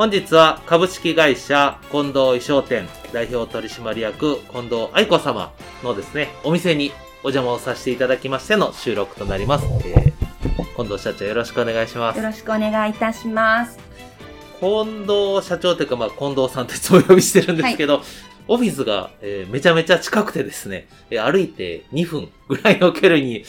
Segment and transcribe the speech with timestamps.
[0.00, 5.52] 本日は株式会社近藤衣装店代表取締役近藤愛子様
[5.84, 6.90] のですね、お店に
[7.22, 9.66] お邪魔をさせていただきましての収録となります。
[9.84, 12.16] えー、近藤社長よろしくお願いします。
[12.16, 13.78] よろしくお願いいたします。
[14.58, 18.04] 近藤社長というか、まあ、近藤さんってお呼びしてるんですけど、はい、
[18.48, 23.44] オフィスが、えー、めちゃめちゃ近くてですね、えー、歩いて2分ぐらいの距離に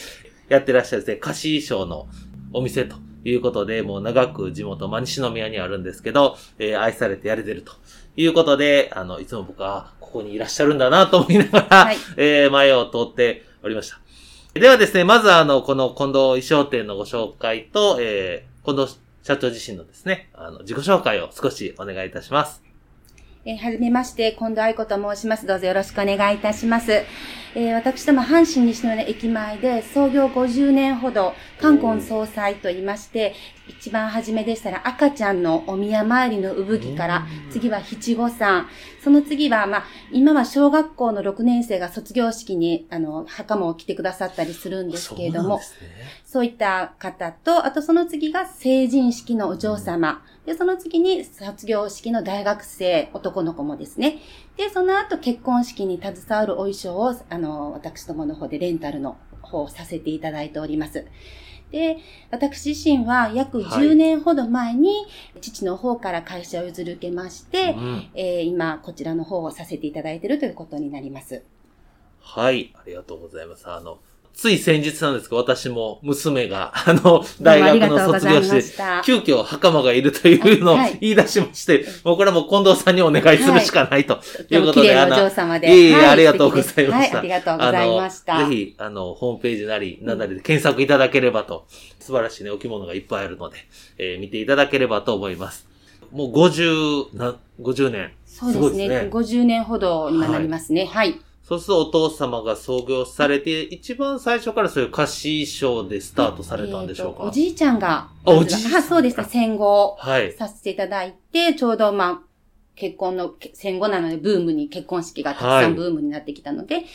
[0.50, 2.08] やってらっしゃるですね、貸衣装の
[2.52, 7.72] お店ということで、もう長く地元、真西宮にあるんですけど、えー、愛されてやれてると
[8.16, 13.98] いうことで、あの、いつも僕はここにいらっしゃるんだなと思いながら、はい、えー、前を通っておりました。
[14.54, 22.62] ではですね、まずあの、この近藤衣装店のご紹介と、えー、近藤社長自身のですね、あの、自己紹介を少しお願いいたします。
[23.44, 25.46] えー、はじめまして、近藤愛子と申します。
[25.46, 27.02] どうぞよろしくお願いいたします。
[27.54, 33.34] えー、私ども阪神西野駅前で創業50年ほど、冠婚総裁と言いまして、
[33.68, 38.68] 一番初めでしたら赤ちゃんのお宮参りの産着から、次は七五三、
[39.04, 45.64] その次は、まあ、今は小学校の6年生が卒業式に、あの、袴を着てくださったりするんですけれども、ね、
[46.32, 54.16] そういった方と、あとその次が成人式のお嬢様、で、その次に卒業式の大学生、男の子もですね。
[54.56, 61.04] で、その後結婚式に携わるお衣装を、あの、私どもの方でレンタルの方をさせていただいております。
[61.70, 61.98] で、
[62.30, 65.04] 私自身は約10年ほど前に、
[65.42, 71.42] 父の方から会社を譲り受けまして、うん、えー、今、こちらの方をさせていただいているということになります。
[72.20, 73.68] はい、ありがとうございます。
[73.68, 73.98] あの、
[74.34, 84.18] つい先日なんですけど、私も娘が、 あの、大学の卒業して、急遽袴がいるというのを言い出しまして、はい、もうこれはもう近藤さんにお願いするしかないと
[84.50, 85.68] いうことで、はい、あの、様で。
[85.68, 87.18] いえいえ、ありがとうございました。
[87.18, 88.38] はい、ありがとうございました。
[88.48, 91.66] ぜひ、あの、ホームページなり、ななりで検索いただければと、
[92.00, 93.58] 素晴らしいね、お着物がいっぱいあるので、
[93.98, 95.66] えー、見ていただければと思います。
[96.10, 98.12] もう50、な、50年。
[98.26, 98.70] そうですね。
[98.70, 100.86] すね50年ほど今なりますね。
[100.86, 108.10] はいそうするとお父様が創業されて、一番最初からそういう歌詞賞でスタートされたんでしょうか、おじいちゃんが。
[108.24, 109.24] あ、おじいちゃんそうでした。
[109.24, 109.96] 戦後。
[109.98, 110.32] はい。
[110.32, 112.32] させていただいて、ちょうどまあ、
[112.76, 116.86] 結婚の、戦後なのでブームに、結婚式がたくさんブームになってきたので、はい、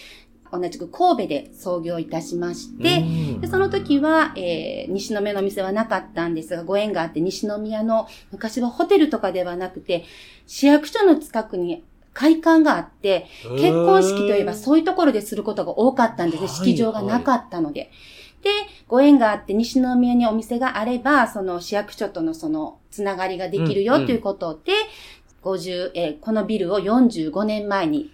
[0.62, 3.04] 同じく神戸で創業いたしまして、
[3.42, 10.06] でその時は、えー、西宮の店はなかったんですが、ご縁があって西宮の、昔はホテルとかではなくて、
[10.46, 11.84] 市役所の近くに
[12.18, 16.50] 会館があって、結婚式といえばそういうところですることが多かったんですね。
[16.50, 17.92] 式場がなかったので。
[18.42, 18.50] で、
[18.88, 24.72] ご縁があって西宮にお店があれば、その市役所とのそのつながりができるよということで、
[25.44, 28.12] うんうん、50、えー、このビルを45年前に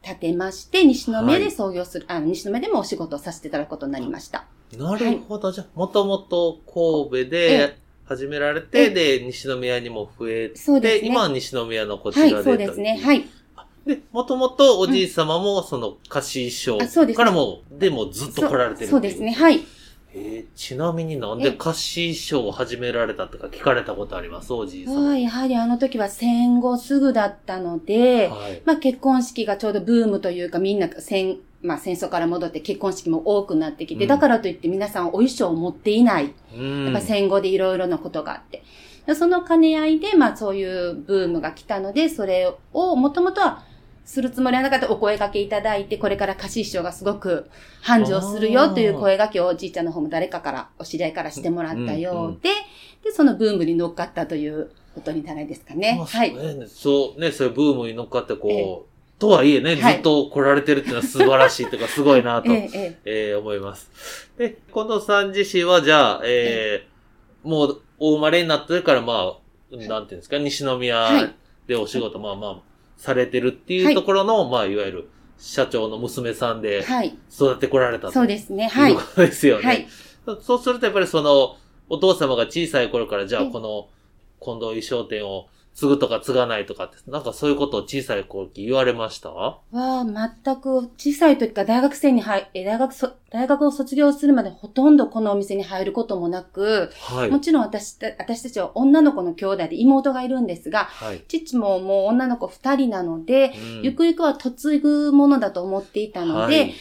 [0.00, 4.46] 建てまして、西宮で創業する、はい、あの、西宮でもお仕事をさせていただくことになりました。
[4.78, 5.48] なるほど。
[5.48, 12.34] はい、じゃあ、もともと神戸で、始められて、で、西宮にも増えて、そうですね、今は西宮のこちらで。
[12.34, 13.00] はい、そうですね。
[13.02, 13.24] はい。
[13.84, 19.60] で、もともとおじい様も、その、貸し衣装からも、でもずっと来られてるそうですね、はい。
[20.18, 24.50] えー、ちなみになんで貸し衣装を始められたとか聞かれたことあります？
[24.54, 25.20] おじいさん。
[25.20, 36.32] やはりあの時は戦後すぐだったので、はい、まあ結婚式がちょうどブームというかみんな戦、まあ戦争から戻って結婚式も多くなってきて、うん、だからといって皆さんお衣装を持っていない。
[36.56, 38.62] うん、やっぱ戦後でいろいろなことがあって。
[39.14, 43.62] その兼ね合いで、まあそういうブームが来たので、それをもともとは
[44.06, 47.50] するつもりはなかったお声掛けいただいて、これから貸し師匠がすごく
[47.82, 56.00] 繁盛するよという声掛けをおじいちゃんの方も誰かから、お知り合いからしてもらったようで、うんうん、で、そのブームに乗っかったということにならないですかね。
[56.06, 56.34] はい。
[56.68, 63.90] そうね、そういうブームに乗っかってこう、とはいえね、ずっと来られてるっていうのは素晴らしいというか、すごいなと、 えええー、思います。
[64.38, 69.34] で、近藤さん自身は、じゃあ、えー、もう、お生まれになってから、ま
[69.72, 71.32] あ、なんていうんですか、西宮
[71.66, 75.08] でお仕事、はい、まあまあ、されてるっていうところの、まあ、いわゆる
[75.38, 77.16] 社長の娘さんではい。
[77.32, 78.12] 育ってこられたと。
[78.12, 78.68] そうですね。
[78.68, 79.02] はいいうこ。
[79.14, 79.64] とですよね。
[79.64, 79.88] はい。
[80.40, 81.56] そうするとやっぱりその、
[81.88, 83.88] お父様が小さい頃から、じゃあええこの、
[84.40, 89.30] 近藤衣装店を継ぐとか継がないとかって、なんかそういうことを小さい頃言われました？
[89.30, 97.30] は、全く小さい時から大学生に入、え大学そ、大学を卒業するまでほとんどこのお店に入ることもなく、はい。
[97.30, 101.22] もちろん私た、私たちは女の子の兄弟で妹がいるんですが、はい。
[101.28, 106.74] 父ももう女の子二人なので、うんゆくゆくは嫁ぐものだと思っていたので、はい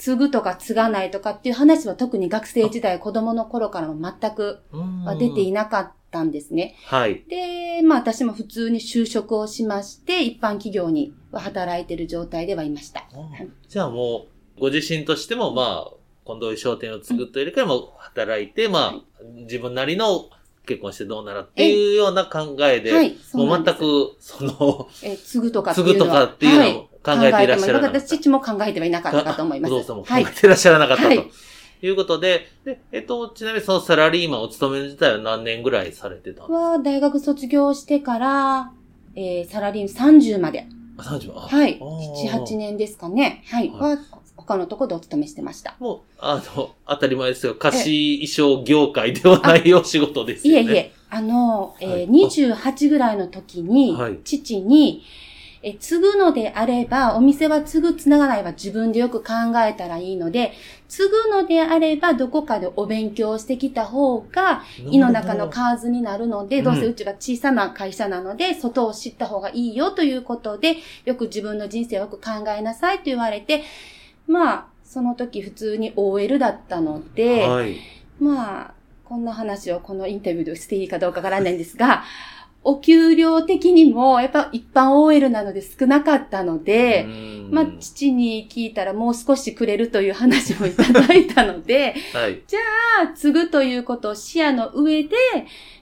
[0.00, 4.62] 継ぐとか継がないとかっていう話は特に学生時代、子供の頃からも全く
[5.04, 6.74] は出ていなかったんですね。
[6.86, 7.22] はい。
[7.28, 13.00] で、まあ私も普通に就職をしまして、一般企業には働いている状態ではいました。
[13.00, 13.04] い
[13.68, 15.92] じゃあもう、ご自身としても、まあ、
[16.24, 20.30] 近藤衣装店を作ったよりかも働いて、まあ、自分なりの
[20.64, 23.54] 結婚してどうならっていうような考えで、はい、も。
[23.54, 25.96] うん全く、その、え継ぐとかっていうのは。
[25.96, 29.74] 継ぐとかっていうのを考えていらっしゃらなかった私、父も考えてはいなかったかと思います。
[29.74, 30.40] お父さんも考はいえ。
[30.40, 31.08] てらっしゃらなかったと。
[31.08, 31.30] はい
[31.82, 38.72] い、うことで、で、えっと、ちなみにそのサラリーマンお勤め自体は何年ぐらいされてたんですは、大学卒業してから、
[39.14, 40.66] えー、サラリー30まで。
[40.98, 41.44] か ?30 万。
[41.44, 41.78] あはい。
[41.80, 43.42] あー7、8年ですかね。
[43.48, 43.70] はい。
[43.70, 43.98] はいは、
[44.36, 45.76] 他のところでお勤めしてました。
[45.78, 47.54] もう、あの、当たり前ですよ。
[47.54, 47.82] 貸
[48.18, 50.62] し衣装業界ではないお仕事ですよね。
[50.62, 55.02] いえいえ、あの、えはいー、28ぐらいの時に、はい父に、
[55.62, 59.34] え、継ぐのであれば、お店は継ぐ、つながないは自分でよく考
[59.66, 60.52] えたらいいので、
[60.88, 73.62] 継ぐのであれば、どこかでお勉強してきた方が、胃の中の数になるので、うんどうせうちは小さな会社なので、外を知った方がいいよということで、よく自分の人生をよく考えなさいと言われて、
[74.26, 77.76] まあ、その時普通に OL だったので、はい。
[78.18, 78.74] まあ、
[79.04, 82.04] こんな話をこのインタビューでしていいかどうかわからないんですが、
[82.62, 92.42] お給料的にも、やっぱ一般 OL なので少なかったので、うんまあ、父に聞いたらもう少しくれるという話もいただいたので、 はい。
[93.02, 95.16] まあ継ぐということを視野の上で、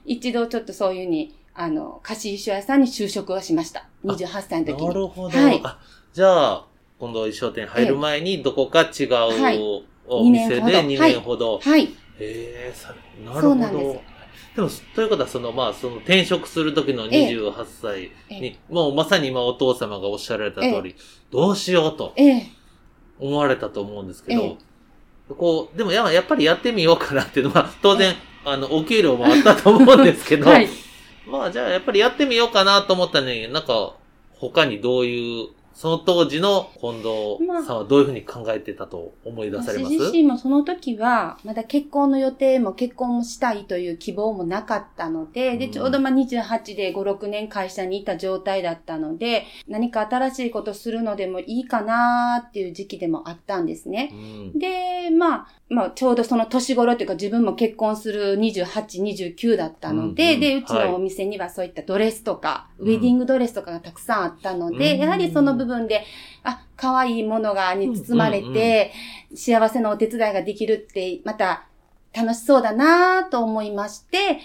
[0.05, 3.85] 一度ちょっとそういうふうに、あの、貸し衣装屋さんに就職をしました。
[4.05, 4.87] 28歳の時に。
[4.87, 5.37] なるほど。
[5.37, 5.79] はいあ、
[6.13, 6.65] じゃあ、
[6.97, 9.59] 今度衣装店入る前にどこか違うはい
[10.07, 11.59] お店で二年ほど2年ほど。
[11.59, 11.83] はい。
[11.83, 11.89] へ
[12.19, 13.41] え、さなるほど。
[13.41, 14.18] そうなんです
[14.59, 20.95] でも、ということは、その、まあ、その転職する時の28歳に、えもうまさに今お父様がおっしゃられた通り、
[21.31, 22.47] どうしようとええ。
[23.19, 24.57] 思われたと思うんですけど、
[25.29, 30.67] えこう、でもややっぱりやってみようかなっていうのは、 当然、あの、お給料もあったと思うんですけど、 はい。
[31.25, 33.93] まあじゃあやっぱりやってみようかなと思ったのに、なんか
[34.33, 35.47] 他にどういう、
[35.79, 45.71] その当時の近藤さんはどういうふうに考えてたと思い出されます、私自身もその時は、まだ結婚の予定も結婚もしたいという希望もなかったので、で、うん。
[45.71, 54.09] ちょうどまあ28で5、6年会社にいた状態だったので、何か新しいことするのでもいいかなっていう時期でもあったんですね。
[54.11, 54.59] うん。
[54.59, 64.99] で、まあ、まあ、ちょうどその年頃というか自分も結婚する28、29だったので、うんうんで、うちはいのお店にはそういったドレスとか、うんウェディングドレスとかがたくさんあったので、うん。
[64.99, 66.05] やはりその部分で、
[66.43, 68.59] あ、可愛いものがに包まれて、うんうん
[69.35, 71.67] 幸せなお手伝いができるって、また
[72.13, 74.39] 楽しそうだなと思いまして、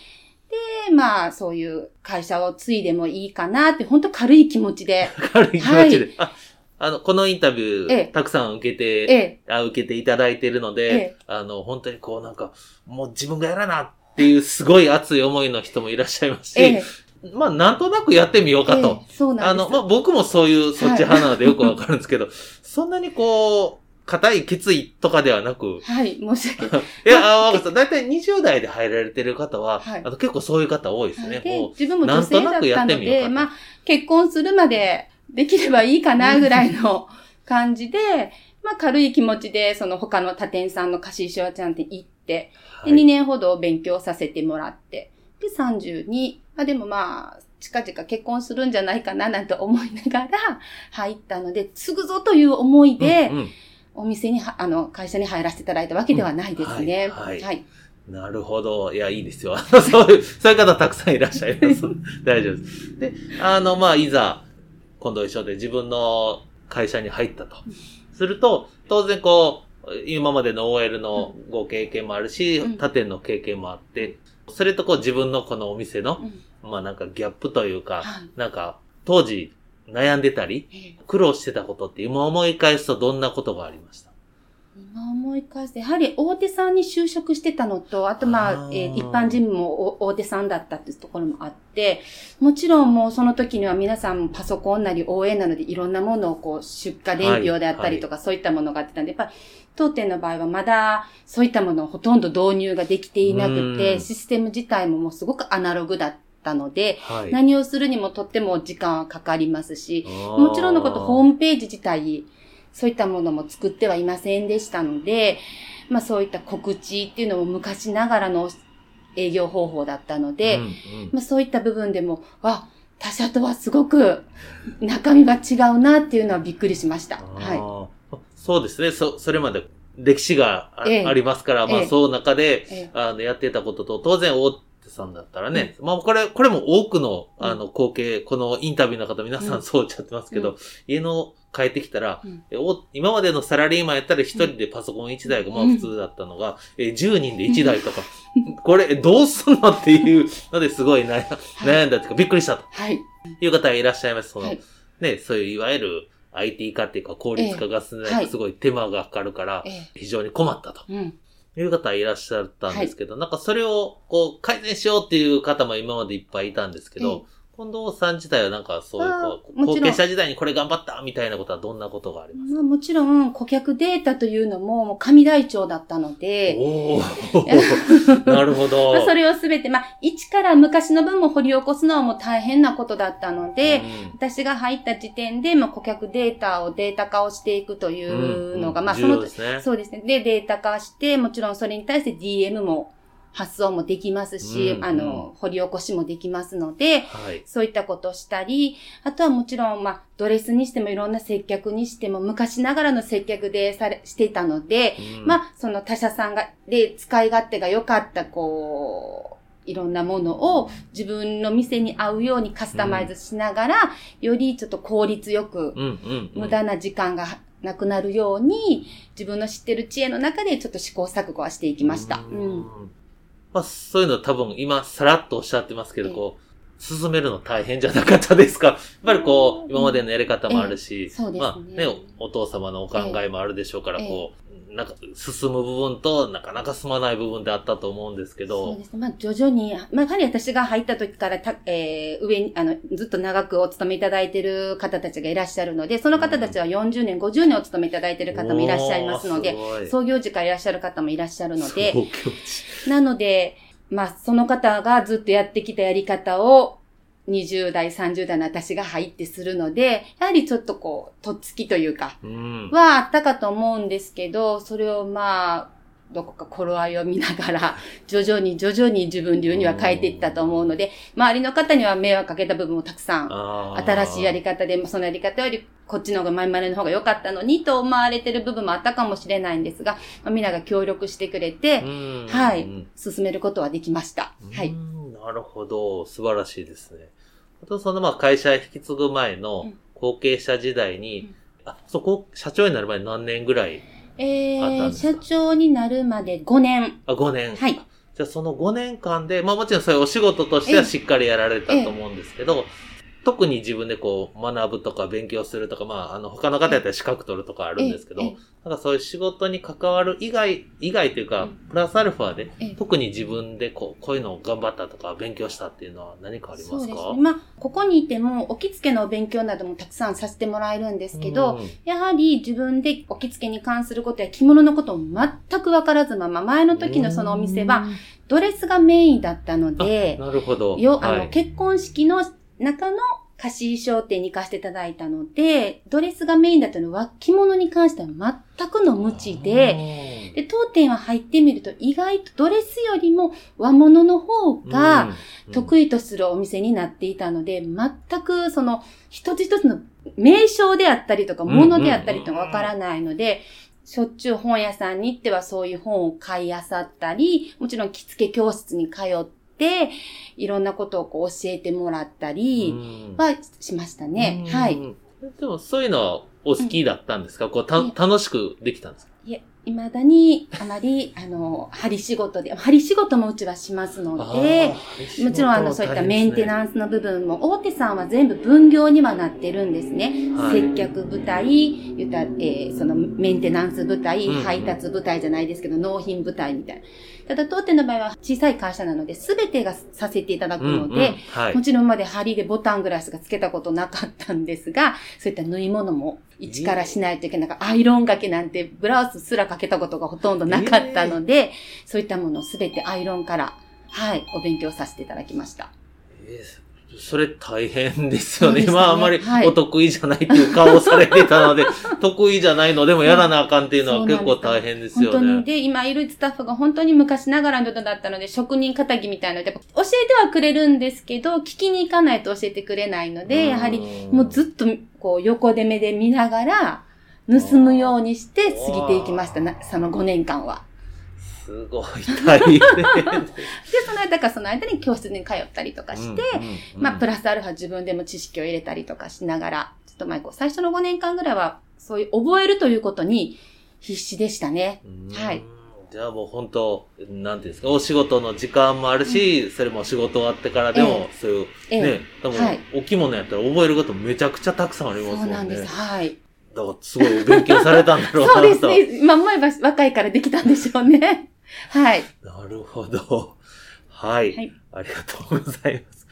[0.88, 6.14] で、まあ、そういう会社を継いでもいいかなって、本当軽い気持ちで、 軽い気持ちで。
[6.18, 6.32] あ、
[6.78, 12.52] あの、このインタビュー、ええたくさん受けて、ええ、あ受けていただいているので、ええあの、本当にこうなんか、
[12.86, 16.82] もう自分がやらなっていうすごい熱い思いの人もいらっしゃいますし、え
[17.24, 19.02] え、まあなんとなくやってみようかと。
[19.02, 19.66] ええそうなんです。
[19.66, 26.84] あの、まあ、僕もそういうそっち派なのでよくわかるんですけど、そんなにこう、固い決意とかではなく、はい、申し訳ない。
[27.06, 27.74] いや、あ、わかりました。
[27.74, 31.40] だいたい20代で入られてる方は、はいあの結構そういう方多いですね。
[31.40, 33.50] でもう自分も女性だったなんとなくやってのみようかとで、まあ、
[33.84, 37.08] 結婚するまでできればいいかなぐらいの
[37.44, 42.50] 感じで、 まあ、軽い気持ちで、その他の他店さんの貸し衣装屋ちゃんって行って、で、
[42.82, 50.28] はい2年ほど勉強させてもらって、で、32、まあでもまあ、近々結婚するんじゃないかななんて思いながら
[50.90, 53.50] 入ったので、継ぐぞという思いで、うんうん
[53.96, 57.06] お店には、あの、会社に入らせていただいたわけではないですね。
[57.06, 57.64] うんはいはいはい。
[58.08, 58.92] なるほど。
[58.92, 59.56] いや、いいですよ。
[59.56, 61.82] そういう、そういう方たくさんいらっしゃいます。
[62.24, 62.98] 大丈夫です。
[62.98, 64.42] で、あの、まあ、いざ、
[65.04, 67.56] 今度一緒で自分の会社に入ったと。
[68.14, 72.78] すると、当然こう、今までの OL のご経験もあるし、うん。
[72.78, 74.16] 他店の経験もあって、
[74.48, 76.20] それとこう自分のこのお店の、
[76.62, 76.70] うん。
[76.70, 78.30] まあなんかギャップというか、はい。
[78.36, 79.52] なんか当時
[79.88, 80.96] 悩んでたり、ええ。
[81.06, 84.10] 苦労してたことって今思い返すとどんなことがありました？
[84.76, 92.02] 今思い返して、やはり大手さんに就職してたのと、あとまあ、あえー、一般人も大手さんだったっていうところもあって、
[92.40, 99.30] もちろんもうその時には皆さんパソコンなり応援なのでいろんなものをこう出荷伝票であったりとか、そういったものがあってたんで、やっぱり
[99.76, 112.24] 当店の場合はまだそういったものをほとんど導入ができていなくて、システム自体ももうすごくアナログだったので、はい、何をするにもとっても時間はかかりますし、もちろんのことホームページ自体、
[112.74, 115.38] そういったものも作ってはいませんでしたので、
[115.88, 118.50] まあそういった告知っていうのも昔ながらの
[119.16, 120.70] 営業方法だったので、うんうん、
[121.12, 124.24] まあそういった部分でも、あ、他社とはすごく
[124.80, 127.18] 中身が違うなっていうのはびっくりしました。
[127.18, 128.18] はい。
[128.36, 128.90] そうですね。
[128.90, 129.66] そ、それまで
[129.96, 139.62] 歴史があええ、ありますから、まあ、その中で、え、あの、やってたことと、当然、大手さんだったらね、うん、まあ、これ、これも多くの、あの、光景、このインタビューの方、皆さん。
[139.62, 142.42] そうおっしゃってますけど、うん、家の帰ってきたら、うん、
[142.92, 148.02] 今までのサラリーマンやったら一人でパソコン1台がまあ普通だったのが、うん、え10人で1台とか、
[148.64, 152.64] これどうすんのっていうのですごい悩んだっていうかびっくりしたと。
[152.70, 153.00] はい。
[153.40, 154.30] いう方がいらっしゃいます。
[154.30, 154.60] その、はい、
[155.00, 160.84] ね、そういういわゆる IT 化っていうか効率化が進んで、すごい手間がかかるから、非常に困ったと。
[161.56, 176.98] いう方いらっしゃったんですけど、はい、なんかそれをこう改善しようっていう方も今までいっぱいいたんですけど、近藤さん自体はなんかそういうこう、後継者時代にこれ頑張ったみたいなことはどんなことがありますか、まあ、もちろん顧客データというのも紙台帳だったので、お
[178.28, 178.94] なるほど。
[178.94, 188.86] まあそれをすべて、まあ一から昔の分も掘り起こすのはもう大変なことだったので、うん、私が入った時点で、まあ顧客データをデータ化をしていくというのが、うん。
[188.86, 189.28] うん、まあその、ね、
[189.62, 190.02] そうですね。
[190.04, 192.93] で、データ化して、もちろんそれに対して DM も
[193.34, 215.74] 発想もできますし、うんうん、あの、掘り起こしもできますので、はい、そういったことをしたり、あとはもちろん、まあ、ドレスにしてもいろんな接客にしても昔ながらの接客でされ、していたので、うん、まあ、その他社さんが、で、使い勝手が良かった、こう、いろんなものを自分の店に合うようにカスタマイズしながら、うん、よりちょっと効率よく、
[216.34, 217.26] 無駄な時間が
[217.62, 218.86] なくなるように、
[219.18, 222.18] 自分の知ってる知恵の中でちょっと試行錯誤はしていきました。
[222.18, 222.90] うん
[223.54, 228.66] まあ、そういうの多分今さらっとおっしゃってますけど、こう、進めるの大変じゃなかったですか？
[228.66, 231.08] やっぱりこう、今までのやり方もあるし、
[231.38, 231.86] まあね、
[232.18, 234.43] お父様のお考えもあるでしょうから、こう、
[234.74, 238.72] なんか進む部分となかなか進まない部分であったと思うんですけど。
[238.72, 238.98] そうですね。
[238.98, 249.56] まあ徐々に、まあやはり私が入った時からた、えー、上に、あの、ずっと長くお勤めいただいている方たちがいらっしゃるので、その方たちは40年、50年お勤めいただいている方もいらっしゃいますので、
[249.90, 251.94] 創業時からいらっしゃる方もいらっしゃるので、
[252.88, 253.56] なので、
[253.90, 256.78] まあ、その方がずっとやってきたやり方を、
[257.28, 262.16] 20代、30代の私が入ってするので、やはりちょっとこう、とっつきというか、
[262.70, 265.74] はあったかと思うんですけど、それをまあ、
[266.12, 267.76] どこか頃合いを見ながら、
[268.06, 281.82] 徐々に徐々に自分流には変えていったと思うので、周りの方には迷惑かけた部分もたくさん、新しいやり方で、そのやり方よりこっちの方が前までの方が良かったのにと思われてる部分もあったかもしれないんですが、まあ、みんなが協力してくれて、
[282.28, 284.34] はい、進めることはできました。
[284.52, 284.74] はい。
[285.24, 286.04] なるほど。
[286.06, 287.10] 素晴らしいですね。
[287.62, 291.32] あと、そのまあ会社引き継ぐ前の後継者時代に、
[291.64, 293.82] うん、あ、そこ、社長になる前に何年ぐらい
[294.16, 297.00] えー、社長になるまで5年。
[297.06, 297.56] あ、5年。
[297.56, 297.74] はい。
[297.74, 302.64] じゃあその5年間で、まあもちろんそういうお仕事としてはしっかりやられたと思うんですけど、
[303.24, 308.22] 特に自分でこう学ぶとか勉強するとか、まああの他の方やったら資格取るとかあるんですけど、
[308.64, 316.78] なんかそういう仕事に関わる以外、以外というか、プラスアルファで、特に自分でこう、こういうのを頑張ったとか勉強したっていうのは何かありますか？
[316.78, 317.22] そうですね。
[317.22, 327.86] まあ、ここにいても、お着付けの勉強などもたくさんさせてもらえるんですけど、うん、やはり自分でお着付けに関することや着物のことを全くわからずまま、前の時のそのお店は、
[328.28, 330.78] ドレスがメインだったので、なるほど。
[330.78, 332.22] よ、あの、はい、結婚式の
[332.58, 332.98] 中の
[333.36, 338.08] 貸衣装店に行かせていただいたので、ドレスがメインだったのは着物に関しては
[338.56, 345.10] 全くの無知で、で、当店は入ってみると意外とドレスよりも和物の方が
[345.52, 349.80] 得意とするお店になっていたので、全くその一つ一つの
[350.16, 353.42] 名称であったりとか物であったりとかわからないので、
[353.84, 359.43] しょっちゅう本屋さんに行ってはそういう本を買い漁ったり、もちろん着付け教室に通って、
[360.36, 362.74] いろんなことをこう教えてもらったり
[363.16, 364.44] はしましたね。
[364.48, 364.94] はい。
[365.38, 369.12] でもそういうのはお好きだったんですか、うん、こうた、楽しくできたんですか？
[369.24, 374.74] いえ、未だにあまり、あの、針仕事で、針仕事もうちはしますので、
[375.22, 380.32] もちろんあの、そういったメンテナンスの部分も、大手さんは全部分業にはなってるんですね。
[380.36, 386.82] はい、接客部隊、言った、えー、そのメンテナンス部隊、配達部隊じゃないですけど、納品部隊みたいな。
[387.26, 397.48] ただ当店の場合は小さい会社なので、すべてがさせていただくので、うんうんはい、もちろんまで針でボタングラスがつけたことなかったんですが、そういった縫い物も一からしないといけない。
[397.48, 401.52] なんかアイロンがけなんてブラウスすらかけたことがほとんどなかったので、
[401.86, 403.54] そういったものをすべてアイロンから、
[403.90, 405.70] はい、お勉強させていただきました。
[406.26, 406.64] えー
[406.98, 408.60] それ大変ですよね。
[408.60, 415.18] ね今あんまりお得意じゃないっていう顔をされてたので、はい、得意じゃないのでもやらなあかんっていうのは結構大変ですよね。
[415.18, 415.44] 本当に。
[415.44, 424.66] で、今いるスタッフが本当に昔ながらの人だったので、職人仇みたいなので、教えてはくれるんですけど、聞きに行かないと教えてくれないので、やはりもうずっと
[425.00, 426.84] こう横で目で見ながら、
[427.28, 430.64] 盗むようにして過ぎていきましたな、その5年間は。
[431.44, 431.84] すごい
[432.26, 432.60] 大変で、
[433.86, 443.38] その間かその間に教室に通ったりとかして、うんうんうん、まあ、プラスアルファ自分でも知識を入れたりとかしながら、ちょっと前こう、最初の5年間ぐらいは、そういう覚えるということに
[443.80, 444.80] 必死でしたね。
[445.12, 445.42] はい。
[445.90, 455.26] じゃあもう本当、なんていうんですか、お仕事の時間もあるし、うん、それも仕事終わってからでも、そういう、えね、多分、はい、お着物やったら覚えることめちゃくちゃたくさんありますもんね。
[455.26, 455.66] そうなんです。
[455.66, 456.16] はい。
[456.54, 458.98] だからすごい勉強されたんだろうな そうですね。
[459.00, 461.30] 今思えば若いからできたんでしょうね。
[461.70, 462.04] はい。
[462.22, 463.36] なるほど。
[463.88, 464.36] はい。
[464.36, 466.06] はい、ありがとうございます。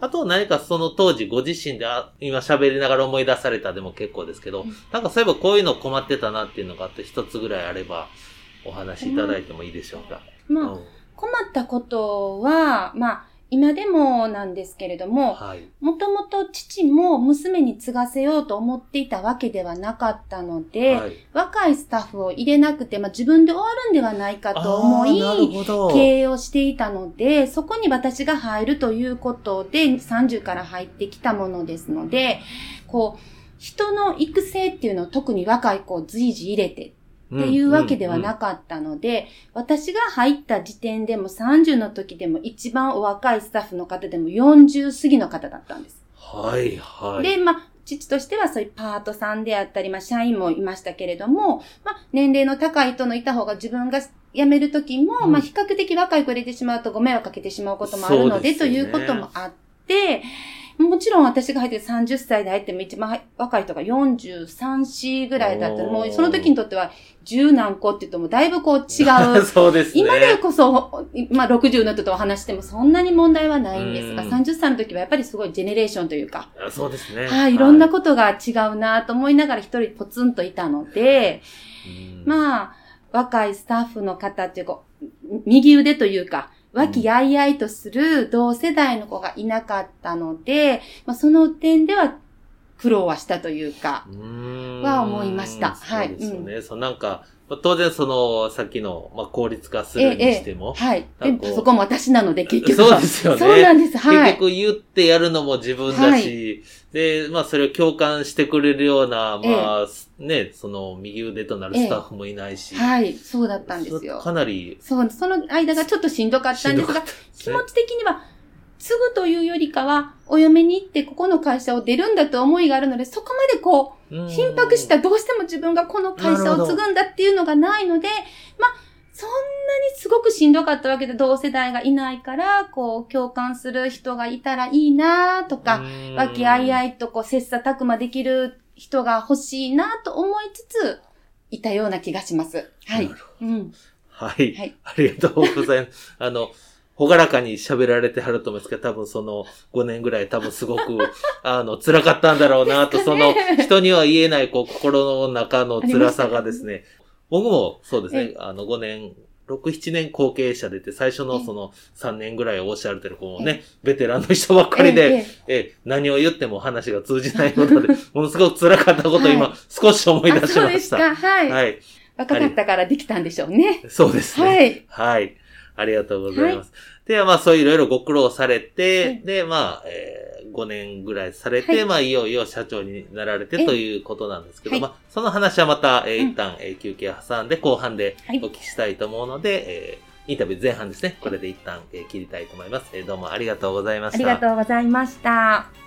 [0.00, 8.08] あと何かその当時ご自身であ今喋りながら思い出されたでも結構ですけど、うん、なんかそういえばこういうの困ってたなっていうのがあって一つぐらいあれば
[8.66, 10.20] お話しいただいてもいいでしょうか？
[10.48, 10.78] まあ、
[11.16, 15.36] 困ったことは、まあ、今でもなんですけれども、
[15.80, 25.20] もともと父も娘に継がせようと思っていたわけではなかったので、はい、若いスタッフを入れなくて、まあ、自分で終わるんではないかと思い、
[25.92, 32.40] 経営をしていたので、そこに私が入るということで、30から入ってきたものですので、
[32.86, 36.92] こう、人の育成っていうのを特に若い子を随時入れてっ
[37.42, 46.04] ていうわけではなかったので、私が入った時点でも30の時でも一番お若いスタッフの方でも40過ぎの方だったんです。
[46.16, 47.22] はいはい。
[47.22, 54.00] で、まあ、父としてはそういうパートさんであったり、まあ、社員もいましたけれども、まあ、年齢の高い人のいた方が自分が
[54.32, 59.52] 辞める時も、うん、まあ、比較的若い子入れてしまうとご迷惑かけてしまうこともあるので、でね、ということもあっ
[59.86, 60.22] て、
[60.78, 66.90] もちろん私が入って30歳で入っても一番若い人が43、4ぐらいだったら、もうその時にとっては
[67.22, 69.04] 十何個って言うともだいぶこう違
[69.38, 69.42] う。
[69.46, 70.00] そうですね。
[70.00, 76.48] 今でこそ、まあ60の人とお話してもそんなに問題はないんですが、30歳の時はやっぱりすごいジェネレーションというか。
[76.70, 77.26] そうですね。
[77.28, 81.42] はい、いろんなことが違うなと思いながら一人ポツンといたので、
[82.24, 82.74] まあ、
[83.12, 84.80] 若いスタッフの方っていうか、
[85.46, 92.18] 右腕というか、和気あいあいとする同世代の子がいなかったので、まあ、その点では
[92.78, 94.06] 苦労はしたというか、
[94.82, 95.70] は思いました。
[95.70, 96.08] はい。
[96.08, 96.54] そうですよね。
[96.56, 97.24] うん、そうなんか、
[97.62, 100.74] 当然その、さっきの、まあ、効率化するにしても。
[100.80, 101.54] ええ、はい。
[101.54, 103.38] そこも私なので 結局そうですよね。
[103.38, 103.98] そうなんです。
[103.98, 104.32] はい。
[104.32, 109.86] 結局言ってやるのも自分だし、はい、で、まあそれを共感してくれるような、まあ、
[110.18, 112.74] え、ね、その右腕となるスタッフもいないし。
[112.76, 114.20] はい、そうだったんですよ。
[114.20, 114.78] かなり。
[114.80, 117.04] そう、その間がちょっとしんどかったんですが、すね、
[117.38, 118.22] 気持ち的には、
[118.84, 128.08] 継ぐというよりかは、お嫁に行ってここの会社を出るんだと思いがあるので、そこまでこう、緊迫した、どうしても自分がこの会社を継ぐんだっていうのがないので、
[128.58, 128.70] まあ、
[129.10, 135.82] そんなにすごくしんどかったわけで、同世代がいないから、こう、共感する人がいたらいいなとか、
[136.14, 141.00] 和気あいあいとこう、切磋琢磨できる人が欲しいなと思いつつ、
[141.50, 142.70] いたような気がします。
[142.84, 143.10] はい。
[143.40, 143.72] うん。
[144.10, 144.54] はい。
[144.54, 144.76] はい。
[144.84, 146.14] ありがとうございます。
[146.18, 146.50] あの、
[146.94, 150.98] ほがらかに喋られてはると思うんですけど、多分その5年ぐらい多分すごく、
[151.42, 156.84] あの、辛かったんだろうなと、その人には言えないこう心の中の辛さがですね、
[157.30, 159.12] 僕もそうですね、あの5年、
[159.48, 170.60] 6、7年後継者出て、最初のその3年ぐらいおっしゃられてる子もね、ベテランの人ばっかりで、え、何を言っても話が通じないことで、 ものすごく辛かったことを今、少し思い出しました。
[170.60, 171.50] そうですか、はい。
[171.50, 171.78] はい。
[172.16, 173.82] 若かったからできたんでしょうね。
[173.88, 174.46] そうですね。
[174.46, 174.84] はい。
[174.88, 175.36] はい。
[175.76, 176.72] ありがとうございます。
[176.72, 191.16] はい、で、まあそういろいろご苦労されて、はい、で、まあ、えー、5年ぐらいされて、はい、まあいよいよ社長になられてということなんですけど、まあその話はまた、えー、一旦、えー、休憩挟んで後半でお聞きしたいと思うので、えー、インタビュー前半ですね。
[191.20, 193.06] これで一旦、えー、切りたいと思います、えー。
[193.06, 194.18] どうもありがとうございました。
[194.18, 195.83] ありがとうございました。